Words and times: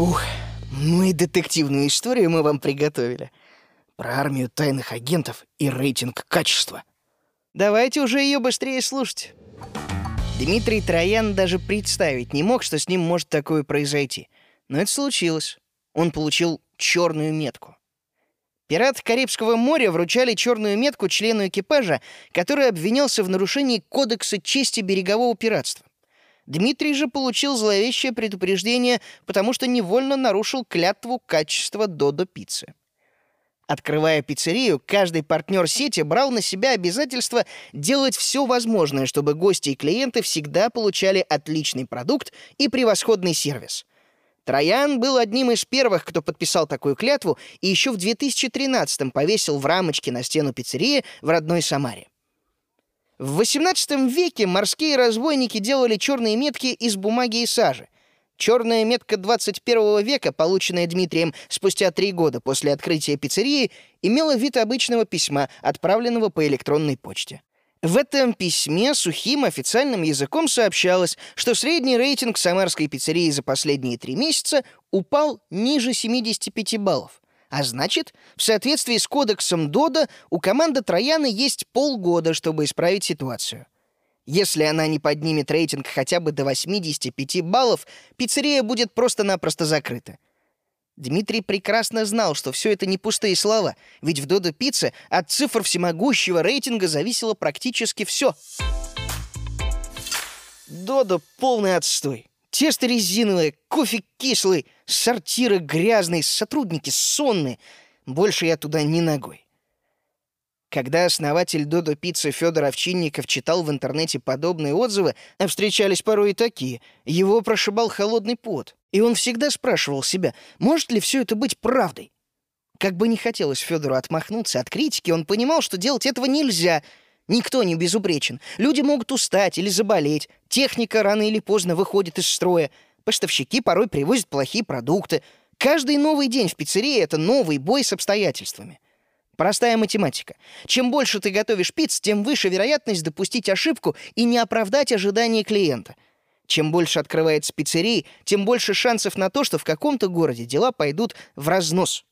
Ух, 0.00 0.22
ну 0.72 1.02
и 1.02 1.12
детективную 1.12 1.86
историю 1.86 2.30
мы 2.30 2.42
вам 2.42 2.58
приготовили. 2.58 3.30
Про 3.96 4.18
армию 4.18 4.48
тайных 4.48 4.92
агентов 4.92 5.44
и 5.58 5.68
рейтинг 5.68 6.24
качества. 6.26 6.84
Давайте 7.52 8.00
уже 8.00 8.20
ее 8.20 8.38
быстрее 8.38 8.80
слушать. 8.80 9.34
Дмитрий 10.38 10.80
Троян 10.80 11.34
даже 11.34 11.58
представить 11.58 12.32
не 12.32 12.42
мог, 12.42 12.62
что 12.62 12.78
с 12.78 12.88
ним 12.88 13.02
может 13.02 13.28
такое 13.28 13.62
произойти. 13.62 14.30
Но 14.68 14.78
это 14.78 14.90
случилось. 14.90 15.58
Он 15.92 16.12
получил 16.12 16.62
черную 16.78 17.34
метку. 17.34 17.76
Пираты 18.68 19.02
Карибского 19.02 19.56
моря 19.56 19.90
вручали 19.90 20.32
черную 20.32 20.78
метку 20.78 21.08
члену 21.08 21.48
экипажа, 21.48 22.00
который 22.32 22.70
обвинялся 22.70 23.22
в 23.22 23.28
нарушении 23.28 23.84
Кодекса 23.90 24.40
чести 24.40 24.80
берегового 24.80 25.36
пиратства. 25.36 25.84
Дмитрий 26.50 26.94
же 26.94 27.06
получил 27.06 27.56
зловещее 27.56 28.10
предупреждение, 28.10 29.00
потому 29.24 29.52
что 29.52 29.68
невольно 29.68 30.16
нарушил 30.16 30.64
клятву 30.64 31.22
качества 31.24 31.86
Додо-пиццы. 31.86 32.74
Открывая 33.68 34.20
пиццерию, 34.20 34.82
каждый 34.84 35.22
партнер 35.22 35.68
сети 35.68 36.00
брал 36.00 36.32
на 36.32 36.42
себя 36.42 36.72
обязательство 36.72 37.46
делать 37.72 38.16
все 38.16 38.46
возможное, 38.46 39.06
чтобы 39.06 39.34
гости 39.34 39.70
и 39.70 39.76
клиенты 39.76 40.22
всегда 40.22 40.70
получали 40.70 41.24
отличный 41.28 41.86
продукт 41.86 42.32
и 42.58 42.66
превосходный 42.66 43.32
сервис. 43.32 43.86
Троян 44.42 44.98
был 44.98 45.18
одним 45.18 45.52
из 45.52 45.64
первых, 45.64 46.04
кто 46.04 46.20
подписал 46.20 46.66
такую 46.66 46.96
клятву 46.96 47.38
и 47.60 47.68
еще 47.68 47.92
в 47.92 47.96
2013-м 47.96 49.12
повесил 49.12 49.60
в 49.60 49.66
рамочке 49.66 50.10
на 50.10 50.24
стену 50.24 50.52
пиццерии 50.52 51.04
в 51.22 51.28
родной 51.28 51.62
Самаре. 51.62 52.08
В 53.20 53.42
XVIII 53.42 54.08
веке 54.08 54.46
морские 54.46 54.96
разбойники 54.96 55.58
делали 55.58 55.96
черные 55.96 56.36
метки 56.36 56.68
из 56.68 56.96
бумаги 56.96 57.42
и 57.42 57.46
сажи. 57.46 57.88
Черная 58.38 58.82
метка 58.86 59.18
21 59.18 60.02
века, 60.02 60.32
полученная 60.32 60.86
Дмитрием 60.86 61.34
спустя 61.50 61.90
три 61.90 62.12
года 62.12 62.40
после 62.40 62.72
открытия 62.72 63.18
пиццерии, 63.18 63.72
имела 64.00 64.36
вид 64.36 64.56
обычного 64.56 65.04
письма, 65.04 65.50
отправленного 65.60 66.30
по 66.30 66.46
электронной 66.46 66.96
почте. 66.96 67.42
В 67.82 67.98
этом 67.98 68.32
письме 68.32 68.94
сухим 68.94 69.44
официальным 69.44 70.00
языком 70.00 70.48
сообщалось, 70.48 71.18
что 71.34 71.54
средний 71.54 71.98
рейтинг 71.98 72.38
самарской 72.38 72.86
пиццерии 72.86 73.30
за 73.30 73.42
последние 73.42 73.98
три 73.98 74.16
месяца 74.16 74.64
упал 74.90 75.42
ниже 75.50 75.92
75 75.92 76.78
баллов. 76.78 77.19
А 77.50 77.64
значит, 77.64 78.14
в 78.36 78.42
соответствии 78.42 78.96
с 78.96 79.08
кодексом 79.08 79.72
Дода 79.72 80.08
у 80.30 80.38
команды 80.38 80.82
Трояна 80.82 81.26
есть 81.26 81.66
полгода, 81.72 82.32
чтобы 82.32 82.64
исправить 82.64 83.02
ситуацию. 83.04 83.66
Если 84.24 84.62
она 84.62 84.86
не 84.86 85.00
поднимет 85.00 85.50
рейтинг 85.50 85.88
хотя 85.88 86.20
бы 86.20 86.30
до 86.30 86.44
85 86.44 87.42
баллов, 87.42 87.88
пиццерия 88.16 88.62
будет 88.62 88.94
просто-напросто 88.94 89.64
закрыта. 89.64 90.18
Дмитрий 90.96 91.40
прекрасно 91.40 92.04
знал, 92.04 92.34
что 92.34 92.52
все 92.52 92.72
это 92.72 92.86
не 92.86 92.98
пустые 92.98 93.34
слова, 93.34 93.74
ведь 94.00 94.20
в 94.20 94.26
Додо 94.26 94.52
Пицце 94.52 94.92
от 95.08 95.30
цифр 95.30 95.64
всемогущего 95.64 96.42
рейтинга 96.42 96.86
зависело 96.86 97.34
практически 97.34 98.04
все. 98.04 98.34
Додо— 100.68 101.20
полный 101.38 101.74
отстой. 101.74 102.29
Тесто 102.50 102.86
резиновое, 102.86 103.54
кофе 103.68 104.02
кислый, 104.16 104.66
сортиры 104.84 105.58
грязные, 105.58 106.22
сотрудники 106.22 106.90
сонные. 106.90 107.58
Больше 108.06 108.46
я 108.46 108.56
туда 108.56 108.82
ни 108.82 109.00
ногой. 109.00 109.46
Когда 110.68 111.04
основатель 111.04 111.64
Додо 111.64 111.96
Пиццы 111.96 112.30
Федор 112.30 112.64
Овчинников 112.64 113.26
читал 113.26 113.62
в 113.62 113.70
интернете 113.70 114.20
подобные 114.20 114.74
отзывы, 114.74 115.14
а 115.38 115.46
встречались 115.48 116.02
порой 116.02 116.30
и 116.30 116.34
такие, 116.34 116.80
его 117.04 117.40
прошибал 117.40 117.88
холодный 117.88 118.36
пот. 118.36 118.76
И 118.92 119.00
он 119.00 119.14
всегда 119.14 119.50
спрашивал 119.50 120.02
себя, 120.02 120.34
может 120.58 120.92
ли 120.92 121.00
все 121.00 121.22
это 121.22 121.34
быть 121.34 121.58
правдой. 121.58 122.12
Как 122.78 122.96
бы 122.96 123.08
не 123.08 123.16
хотелось 123.16 123.58
Федору 123.58 123.94
отмахнуться 123.94 124.60
от 124.60 124.70
критики, 124.70 125.10
он 125.10 125.26
понимал, 125.26 125.60
что 125.60 125.76
делать 125.76 126.06
этого 126.06 126.26
нельзя— 126.26 126.82
Никто 127.30 127.62
не 127.62 127.76
безупречен. 127.76 128.40
Люди 128.58 128.80
могут 128.80 129.12
устать 129.12 129.56
или 129.56 129.68
заболеть. 129.68 130.28
Техника 130.48 131.04
рано 131.04 131.22
или 131.22 131.38
поздно 131.38 131.76
выходит 131.76 132.18
из 132.18 132.26
строя. 132.26 132.72
Поставщики 133.04 133.60
порой 133.60 133.86
привозят 133.86 134.26
плохие 134.26 134.64
продукты. 134.64 135.22
Каждый 135.56 135.96
новый 135.96 136.26
день 136.26 136.48
в 136.48 136.56
пиццерии— 136.56 136.98
это 137.00 137.18
новый 137.18 137.58
бой 137.58 137.84
с 137.84 137.92
обстоятельствами. 137.92 138.80
Простая 139.36 139.76
математика. 139.76 140.34
Чем 140.66 140.90
больше 140.90 141.20
ты 141.20 141.30
готовишь 141.30 141.72
пиц, 141.72 142.00
тем 142.00 142.24
выше 142.24 142.48
вероятность 142.48 143.04
допустить 143.04 143.48
ошибку 143.48 143.94
и 144.16 144.24
не 144.24 144.38
оправдать 144.38 144.90
ожидания 144.90 145.44
клиента. 145.44 145.94
Чем 146.48 146.72
больше 146.72 146.98
открывается 146.98 147.52
пиццерий, 147.52 148.06
тем 148.24 148.44
больше 148.44 148.74
шансов 148.74 149.16
на 149.16 149.30
то, 149.30 149.44
что 149.44 149.56
в 149.56 149.62
каком-то 149.62 150.08
городе 150.08 150.46
дела 150.46 150.72
пойдут 150.72 151.14
в 151.36 151.48
разнос. 151.48 152.04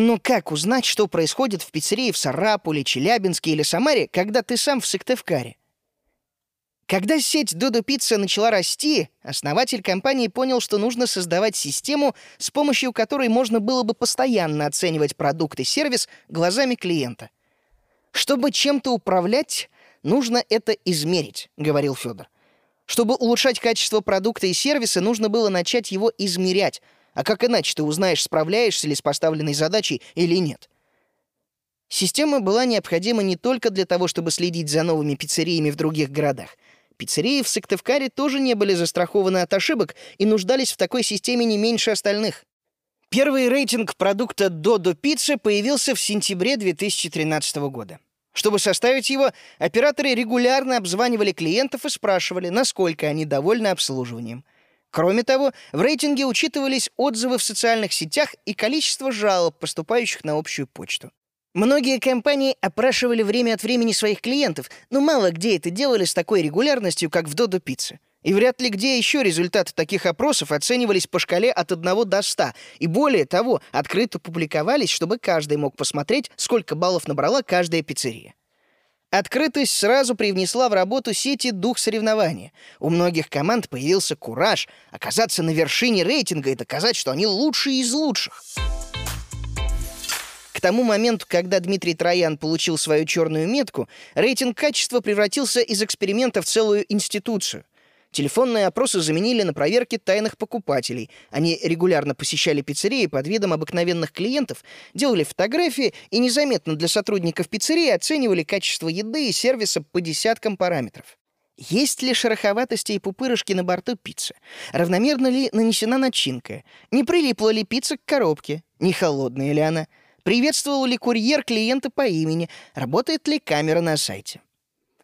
Но 0.00 0.16
как 0.22 0.52
узнать, 0.52 0.84
что 0.84 1.08
происходит 1.08 1.60
в 1.60 1.72
пиццерии 1.72 2.12
в 2.12 2.16
Сарапуле, 2.16 2.84
Челябинске 2.84 3.50
или 3.50 3.64
Самаре, 3.64 4.06
когда 4.06 4.42
ты 4.42 4.56
сам 4.56 4.80
в 4.80 4.86
Сыктывкаре? 4.86 5.56
Когда 6.86 7.18
сеть 7.18 7.58
Додо 7.58 7.82
Пицца 7.82 8.16
начала 8.16 8.52
расти, 8.52 9.08
основатель 9.22 9.82
компании 9.82 10.28
понял, 10.28 10.60
что 10.60 10.78
нужно 10.78 11.08
создавать 11.08 11.56
систему, 11.56 12.14
с 12.38 12.48
помощью 12.52 12.92
которой 12.92 13.28
можно 13.28 13.58
было 13.58 13.82
бы 13.82 13.92
постоянно 13.92 14.66
оценивать 14.66 15.16
продукт 15.16 15.58
и 15.58 15.64
сервис 15.64 16.08
глазами 16.28 16.76
клиента. 16.76 17.30
«Чтобы 18.12 18.52
чем-то 18.52 18.92
управлять, 18.92 19.68
нужно 20.04 20.44
это 20.48 20.76
измерить»,— 20.84 21.50
говорил 21.56 21.96
Федор. 21.96 22.28
Чтобы 22.86 23.16
улучшать 23.16 23.58
качество 23.58 24.00
продукта 24.00 24.46
и 24.46 24.52
сервиса, 24.52 25.00
нужно 25.00 25.28
было 25.28 25.48
начать 25.48 25.90
его 25.90 26.12
измерять— 26.16 26.82
а 27.14 27.24
как 27.24 27.44
иначе 27.44 27.74
ты 27.74 27.82
узнаешь, 27.82 28.22
справляешься 28.22 28.86
ли 28.86 28.94
с 28.94 29.02
поставленной 29.02 29.54
задачей 29.54 30.02
или 30.14 30.36
нет? 30.36 30.68
Система 31.88 32.40
была 32.40 32.64
необходима 32.64 33.22
не 33.22 33.36
только 33.36 33.70
для 33.70 33.86
того, 33.86 34.08
чтобы 34.08 34.30
следить 34.30 34.68
за 34.68 34.82
новыми 34.82 35.14
пиццериями 35.14 35.70
в 35.70 35.76
других 35.76 36.10
городах. 36.10 36.56
Пиццерии 36.96 37.42
в 37.42 37.48
Сыктывкаре 37.48 38.08
тоже 38.08 38.40
не 38.40 38.54
были 38.54 38.74
застрахованы 38.74 39.38
от 39.38 39.54
ошибок 39.54 39.94
и 40.18 40.26
нуждались 40.26 40.72
в 40.72 40.76
такой 40.76 41.02
системе 41.02 41.44
не 41.44 41.56
меньше 41.56 41.92
остальных. 41.92 42.44
Первый 43.08 43.48
рейтинг 43.48 43.96
продукта 43.96 44.50
Додо 44.50 44.94
Пиццы 44.94 45.38
появился 45.38 45.94
в 45.94 46.00
сентябре 46.00 46.56
2013 46.56 47.56
года. 47.56 48.00
Чтобы 48.34 48.58
составить 48.58 49.08
его, 49.08 49.30
операторы 49.58 50.14
регулярно 50.14 50.76
обзванивали 50.76 51.32
клиентов 51.32 51.86
и 51.86 51.88
спрашивали, 51.88 52.50
насколько 52.50 53.06
они 53.06 53.24
довольны 53.24 53.68
обслуживанием– 53.68 54.44
Кроме 54.90 55.22
того, 55.22 55.52
в 55.72 55.80
рейтинге 55.80 56.24
учитывались 56.24 56.90
отзывы 56.96 57.38
в 57.38 57.42
социальных 57.42 57.92
сетях 57.92 58.34
и 58.46 58.54
количество 58.54 59.12
жалоб, 59.12 59.58
поступающих 59.58 60.24
на 60.24 60.38
общую 60.38 60.66
почту. 60.66 61.10
Многие 61.54 61.98
компании 61.98 62.56
опрашивали 62.60 63.22
время 63.22 63.54
от 63.54 63.62
времени 63.62 63.92
своих 63.92 64.20
клиентов, 64.20 64.70
но 64.90 65.00
мало 65.00 65.30
где 65.30 65.56
это 65.56 65.70
делали 65.70 66.04
с 66.04 66.14
такой 66.14 66.42
регулярностью, 66.42 67.10
как 67.10 67.26
в 67.26 67.34
Додо 67.34 67.58
Пицце. 67.58 68.00
И 68.22 68.34
вряд 68.34 68.60
ли 68.60 68.68
где 68.68 68.98
еще 68.98 69.22
результаты 69.22 69.72
таких 69.74 70.04
опросов 70.06 70.52
оценивались 70.52 71.06
по 71.06 71.18
шкале 71.18 71.50
от 71.50 71.72
1 71.72 72.08
до 72.08 72.22
100. 72.22 72.52
И 72.78 72.86
более 72.86 73.24
того, 73.24 73.60
открыто 73.72 74.18
публиковались, 74.18 74.90
чтобы 74.90 75.18
каждый 75.18 75.56
мог 75.56 75.76
посмотреть, 75.76 76.30
сколько 76.36 76.74
баллов 76.74 77.06
набрала 77.08 77.42
каждая 77.42 77.82
пиццерия. 77.82 78.34
Открытость 79.10 79.72
сразу 79.72 80.14
привнесла 80.14 80.68
в 80.68 80.74
работу 80.74 81.14
сети 81.14 81.50
дух 81.50 81.78
соревнования. 81.78 82.52
У 82.78 82.90
многих 82.90 83.30
команд 83.30 83.70
появился 83.70 84.16
кураж 84.16 84.68
оказаться 84.90 85.42
на 85.42 85.48
вершине 85.50 86.02
рейтинга 86.02 86.50
и 86.50 86.54
доказать, 86.54 86.94
что 86.94 87.12
они 87.12 87.26
лучшие 87.26 87.80
из 87.80 87.92
лучших. 87.94 88.42
К 90.52 90.60
тому 90.60 90.82
моменту, 90.82 91.24
когда 91.26 91.58
Дмитрий 91.60 91.94
Троян 91.94 92.36
получил 92.36 92.76
свою 92.76 93.06
черную 93.06 93.48
метку, 93.48 93.88
рейтинг 94.14 94.58
качества 94.58 95.00
превратился 95.00 95.60
из 95.60 95.82
эксперимента 95.82 96.42
в 96.42 96.44
целую 96.44 96.84
институцию— 96.92 97.64
Телефонные 98.10 98.66
опросы 98.66 99.00
заменили 99.00 99.42
на 99.42 99.52
проверки 99.52 99.98
тайных 99.98 100.38
покупателей. 100.38 101.10
Они 101.30 101.58
регулярно 101.62 102.14
посещали 102.14 102.62
пиццерии 102.62 103.06
под 103.06 103.26
видом 103.28 103.52
обыкновенных 103.52 104.12
клиентов, 104.12 104.64
делали 104.94 105.24
фотографии 105.24 105.92
и 106.10 106.18
незаметно 106.18 106.74
для 106.74 106.88
сотрудников 106.88 107.48
пиццерии 107.48 107.90
оценивали 107.90 108.44
качество 108.44 108.88
еды 108.88 109.28
и 109.28 109.32
сервиса 109.32 109.82
по 109.82 110.00
десяткам 110.00 110.56
параметров. 110.56 111.18
Есть 111.58 112.02
ли 112.02 112.14
шероховатости 112.14 112.92
и 112.92 112.98
пупырышки 113.00 113.52
на 113.52 113.64
борту 113.64 113.96
пиццы? 113.96 114.34
Равномерно 114.72 115.26
ли 115.26 115.50
нанесена 115.52 115.98
начинка? 115.98 116.62
Не 116.92 117.02
прилипла 117.02 117.50
ли 117.50 117.64
пицца 117.64 117.96
к 117.96 118.04
коробке? 118.04 118.62
Не 118.78 118.92
холодная 118.92 119.52
ли 119.52 119.60
она? 119.60 119.88
Приветствовал 120.22 120.84
ли 120.84 120.96
курьер 120.96 121.42
клиента 121.42 121.90
по 121.90 122.06
имени? 122.06 122.48
Работает 122.74 123.26
ли 123.26 123.40
камера 123.40 123.80
на 123.80 123.96
сайте? 123.96 124.40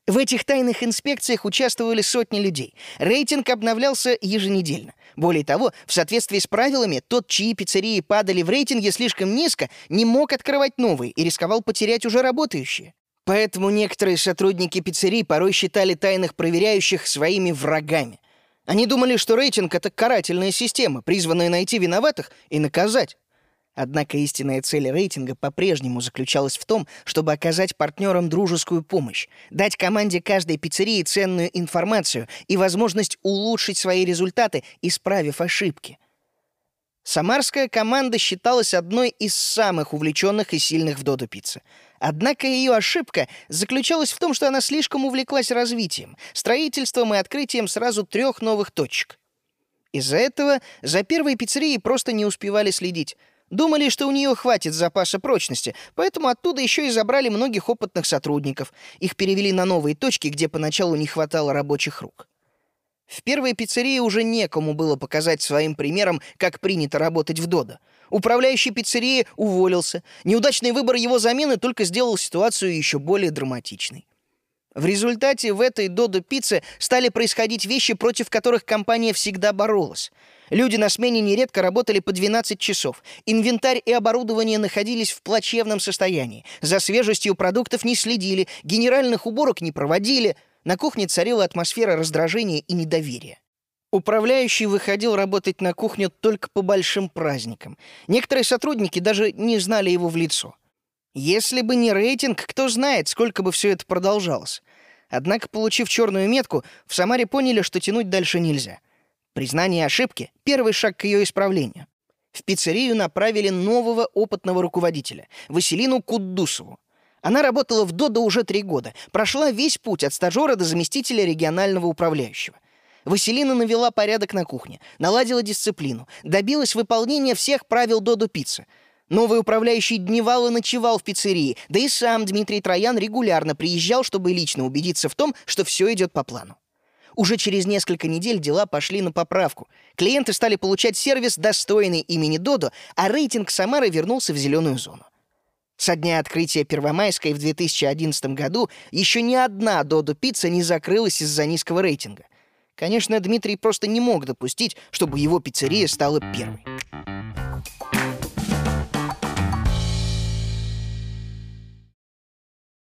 В 0.06 0.18
этих 0.18 0.44
тайных 0.44 0.82
инспекциях 0.82 1.46
участвовали 1.46 2.02
сотни 2.02 2.38
людей. 2.38 2.74
Рейтинг 2.98 3.48
обновлялся 3.48 4.16
еженедельно. 4.20 4.92
Более 5.16 5.44
того, 5.46 5.72
в 5.86 5.92
соответствии 5.94 6.38
с 6.38 6.46
правилами, 6.46 7.00
тот, 7.06 7.26
чьи 7.26 7.54
пиццерии 7.54 8.00
падали 8.00 8.42
в 8.42 8.50
рейтинге 8.50 8.92
слишком 8.92 9.34
низко, 9.34 9.70
не 9.88 10.04
мог 10.04 10.34
открывать 10.34 10.76
новые 10.76 11.10
и 11.12 11.24
рисковал 11.24 11.62
потерять 11.62 12.04
уже 12.04 12.20
работающие. 12.20 12.92
Поэтому 13.24 13.70
некоторые 13.70 14.18
сотрудники 14.18 14.80
пиццерий 14.80 15.24
порой 15.24 15.52
считали 15.52 15.94
тайных 15.94 16.34
проверяющих 16.34 17.06
своими 17.06 17.52
врагами. 17.52 18.20
Они 18.66 18.84
думали, 18.84 19.16
что 19.16 19.36
рейтинг— 19.36 19.74
это 19.76 19.90
карательная 19.90 20.50
система, 20.50 21.00
призванная 21.00 21.48
найти 21.48 21.78
виноватых 21.78 22.30
и 22.50 22.58
наказать. 22.58 23.16
Однако 23.74 24.16
истинная 24.18 24.62
цель 24.62 24.88
рейтинга 24.90 25.34
по-прежнему 25.34 26.00
заключалась 26.00 26.56
в 26.56 26.64
том, 26.64 26.86
чтобы 27.04 27.32
оказать 27.32 27.76
партнерам 27.76 28.28
дружескую 28.28 28.84
помощь, 28.84 29.26
дать 29.50 29.76
команде 29.76 30.22
каждой 30.22 30.58
пиццерии 30.58 31.02
ценную 31.02 31.50
информацию 31.58 32.28
и 32.46 32.56
возможность 32.56 33.18
улучшить 33.22 33.76
свои 33.76 34.04
результаты, 34.04 34.62
исправив 34.80 35.40
ошибки. 35.40 35.98
Самарская 37.02 37.68
команда 37.68 38.16
считалась 38.16 38.74
одной 38.74 39.10
из 39.10 39.34
самых 39.34 39.92
увлеченных 39.92 40.54
и 40.54 40.58
сильных 40.58 40.98
в 40.98 41.02
Додо 41.02 41.26
Пицце. 41.26 41.60
Однако 41.98 42.46
ее 42.46 42.74
ошибка 42.74 43.28
заключалась 43.48 44.12
в 44.12 44.18
том, 44.18 44.34
что 44.34 44.48
она 44.48 44.60
слишком 44.60 45.04
увлеклась 45.04 45.50
развитием, 45.50 46.16
строительством 46.32 47.12
и 47.12 47.18
открытием 47.18 47.66
сразу 47.66 48.04
трех 48.06 48.40
новых 48.40 48.70
точек. 48.70 49.18
Из-за 49.92 50.16
этого 50.16 50.60
за 50.82 51.02
первой 51.02 51.36
пиццерией 51.36 51.78
просто 51.78 52.12
не 52.12 52.24
успевали 52.24 52.70
следить— 52.70 53.16
Думали, 53.54 53.88
что 53.88 54.08
у 54.08 54.10
нее 54.10 54.34
хватит 54.34 54.74
запаса 54.74 55.20
прочности, 55.20 55.76
поэтому 55.94 56.26
оттуда 56.26 56.60
еще 56.60 56.88
и 56.88 56.90
забрали 56.90 57.28
многих 57.28 57.68
опытных 57.68 58.04
сотрудников. 58.04 58.72
Их 58.98 59.14
перевели 59.14 59.52
на 59.52 59.64
новые 59.64 59.94
точки, 59.94 60.26
где 60.26 60.48
поначалу 60.48 60.96
не 60.96 61.06
хватало 61.06 61.52
рабочих 61.52 62.02
рук. 62.02 62.26
В 63.06 63.22
первой 63.22 63.52
пиццерии 63.52 64.00
уже 64.00 64.24
некому 64.24 64.74
было 64.74 64.96
показать 64.96 65.40
своим 65.40 65.76
примером, 65.76 66.20
как 66.36 66.58
принято 66.58 66.98
работать 66.98 67.38
в 67.38 67.46
Додо. 67.46 67.78
Управляющий 68.10 68.72
пиццерии 68.72 69.24
уволился. 69.36 70.02
Неудачный 70.24 70.72
выбор 70.72 70.96
его 70.96 71.20
замены 71.20 71.56
только 71.56 71.84
сделал 71.84 72.16
ситуацию 72.16 72.76
еще 72.76 72.98
более 72.98 73.30
драматичной. 73.30 74.08
В 74.74 74.86
результате 74.86 75.52
в 75.52 75.60
этой 75.60 75.88
Додо 75.88 76.20
пицце 76.20 76.62
стали 76.78 77.08
происходить 77.08 77.64
вещи, 77.64 77.94
против 77.94 78.28
которых 78.28 78.64
компания 78.64 79.12
всегда 79.12 79.52
боролась. 79.52 80.10
Люди 80.50 80.76
на 80.76 80.88
смене 80.88 81.20
нередко 81.20 81.62
работали 81.62 82.00
по 82.00 82.12
12 82.12 82.58
часов. 82.58 83.02
Инвентарь 83.24 83.80
и 83.84 83.92
оборудование 83.92 84.58
находились 84.58 85.12
в 85.12 85.22
плачевном 85.22 85.78
состоянии. 85.78 86.44
За 86.60 86.80
свежестью 86.80 87.34
продуктов 87.36 87.84
не 87.84 87.94
следили, 87.94 88.48
генеральных 88.64 89.26
уборок 89.26 89.60
не 89.60 89.70
проводили. 89.70 90.36
На 90.64 90.76
кухне 90.76 91.06
царила 91.06 91.44
атмосфера 91.44 91.96
раздражения 91.96 92.62
и 92.66 92.74
недоверия. 92.74 93.38
Управляющий 93.92 94.66
выходил 94.66 95.14
работать 95.14 95.60
на 95.60 95.72
кухню 95.72 96.10
только 96.10 96.48
по 96.52 96.62
большим 96.62 97.08
праздникам. 97.08 97.78
Некоторые 98.08 98.42
сотрудники 98.42 98.98
даже 98.98 99.30
не 99.30 99.60
знали 99.60 99.90
его 99.90 100.08
в 100.08 100.16
лицо. 100.16 100.56
Если 101.14 101.60
бы 101.60 101.76
не 101.76 101.92
рейтинг, 101.92 102.44
кто 102.44 102.68
знает, 102.68 103.06
сколько 103.06 103.44
бы 103.44 103.52
все 103.52 103.70
это 103.70 103.86
продолжалось. 103.86 104.62
Однако, 105.08 105.48
получив 105.48 105.88
черную 105.88 106.28
метку, 106.28 106.64
в 106.86 106.94
Самаре 106.94 107.24
поняли, 107.26 107.62
что 107.62 107.78
тянуть 107.78 108.10
дальше 108.10 108.40
нельзя. 108.40 108.80
Признание 109.32 109.86
ошибки— 109.86 110.32
первый 110.42 110.72
шаг 110.72 110.96
к 110.96 111.04
ее 111.04 111.22
исправлению. 111.22 111.86
В 112.32 112.42
пиццерию 112.42 112.96
направили 112.96 113.48
нового 113.50 114.06
опытного 114.06 114.60
руководителя, 114.60 115.28
Василину 115.48 116.02
Куддусову. 116.02 116.80
Она 117.22 117.42
работала 117.42 117.84
в 117.84 117.92
ДОДО 117.92 118.20
уже 118.20 118.42
три 118.42 118.62
года, 118.62 118.92
прошла 119.12 119.52
весь 119.52 119.78
путь 119.78 120.02
от 120.02 120.12
стажера 120.12 120.56
до 120.56 120.64
заместителя 120.64 121.24
регионального 121.24 121.86
управляющего. 121.86 122.58
Василина 123.04 123.54
навела 123.54 123.92
порядок 123.92 124.34
на 124.34 124.44
кухне, 124.44 124.80
наладила 124.98 125.42
дисциплину, 125.42 126.08
добилась 126.24 126.74
выполнения 126.74 127.36
всех 127.36 127.66
правил 127.66 128.00
Додо 128.00 128.26
Пиццы— 128.26 128.66
Новый 129.10 129.38
управляющий 129.38 129.98
дневал 129.98 130.48
и 130.48 130.50
ночевал 130.50 130.98
в 130.98 131.02
пиццерии, 131.02 131.56
да 131.68 131.78
и 131.78 131.88
сам 131.88 132.24
Дмитрий 132.24 132.60
Троян 132.60 132.96
регулярно 132.96 133.54
приезжал, 133.54 134.02
чтобы 134.02 134.32
лично 134.32 134.64
убедиться 134.64 135.08
в 135.08 135.14
том, 135.14 135.34
что 135.44 135.64
все 135.64 135.92
идет 135.92 136.12
по 136.12 136.24
плану. 136.24 136.56
Уже 137.14 137.36
через 137.36 137.66
несколько 137.66 138.08
недель 138.08 138.40
дела 138.40 138.66
пошли 138.66 139.02
на 139.02 139.12
поправку. 139.12 139.68
Клиенты 139.94 140.32
стали 140.32 140.56
получать 140.56 140.96
сервис, 140.96 141.36
достойный 141.36 142.00
имени 142.00 142.38
Додо, 142.38 142.72
а 142.96 143.08
рейтинг 143.08 143.50
Самары 143.50 143.88
вернулся 143.88 144.32
в 144.32 144.36
зеленую 144.36 144.78
зону. 144.78 145.04
Со 145.76 145.96
дня 145.96 146.18
открытия 146.18 146.64
Первомайской 146.64 147.32
в 147.32 147.38
2011 147.38 148.26
году 148.26 148.68
еще 148.90 149.22
ни 149.22 149.34
одна 149.34 149.82
Додо-пицца 149.84 150.48
не 150.48 150.62
закрылась 150.62 151.20
из-за 151.20 151.46
низкого 151.46 151.80
рейтинга. 151.80 152.24
Конечно, 152.76 153.20
Дмитрий 153.20 153.56
просто 153.56 153.86
не 153.86 154.00
мог 154.00 154.24
допустить, 154.24 154.76
чтобы 154.90 155.20
его 155.20 155.38
пиццерия 155.38 155.86
стала 155.86 156.20
первой. 156.20 156.64